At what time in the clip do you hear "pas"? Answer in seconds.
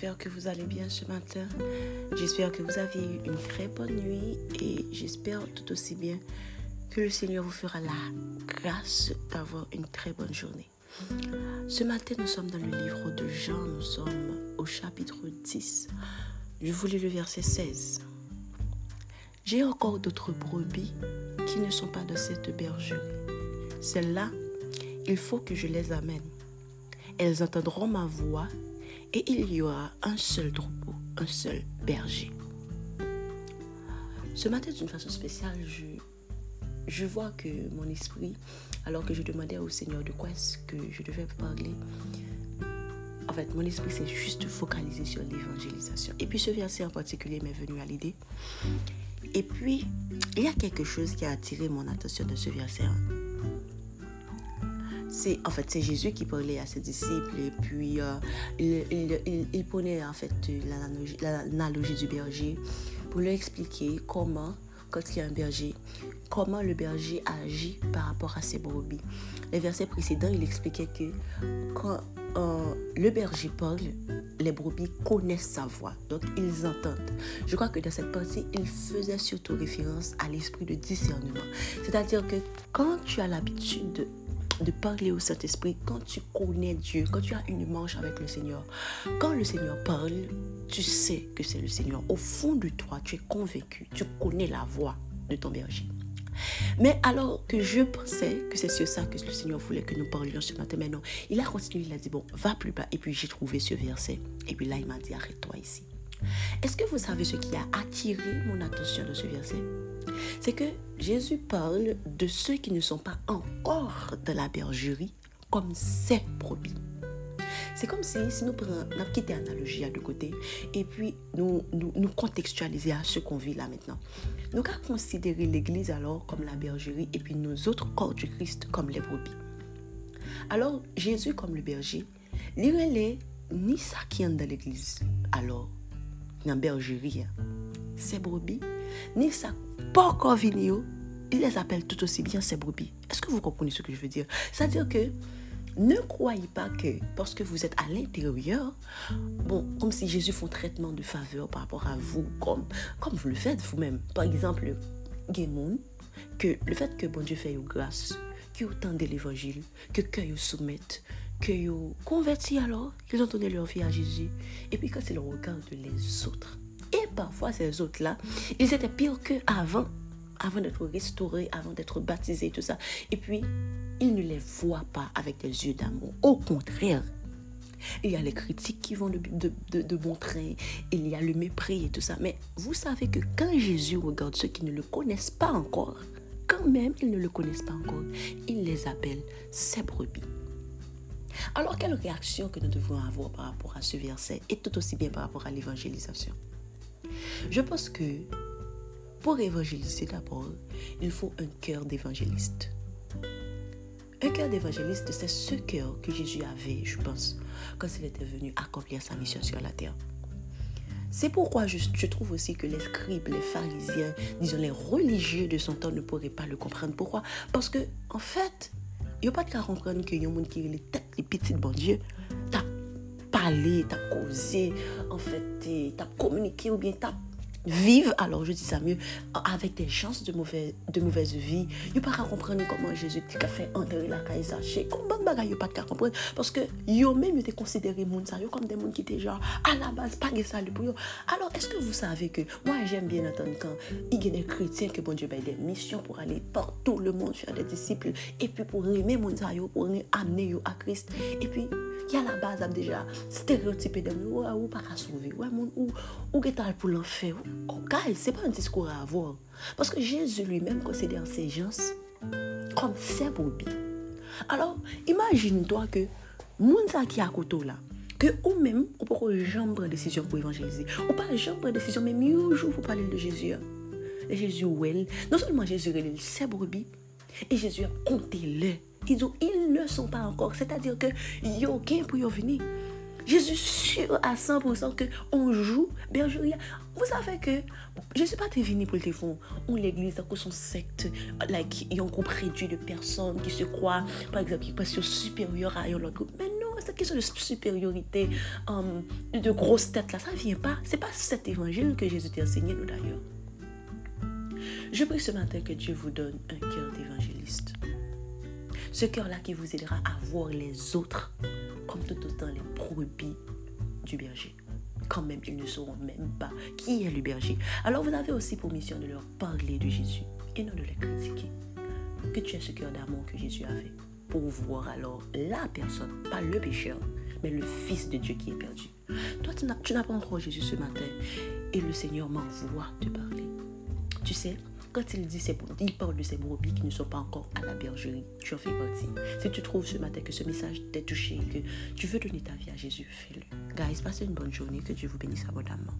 21.88-22.04, 112.98-113.18, 139.92-140.02, 146.52-146.68, 174.92-175.10, 185.30-185.52, 187.62-187.74, 216.30-216.46, 219.32-219.44, 232.00-232.12, 235.54-235.68, 240.16-240.30, 254.68-254.80, 258.32-258.42, 269.04-269.14, 271.12-271.34, 280.08-280.20, 288.36-288.48, 300.56-300.78, 300.96-301.12, 316.38-316.50, 326.30-326.42, 330.04-330.12, 337.04-337.18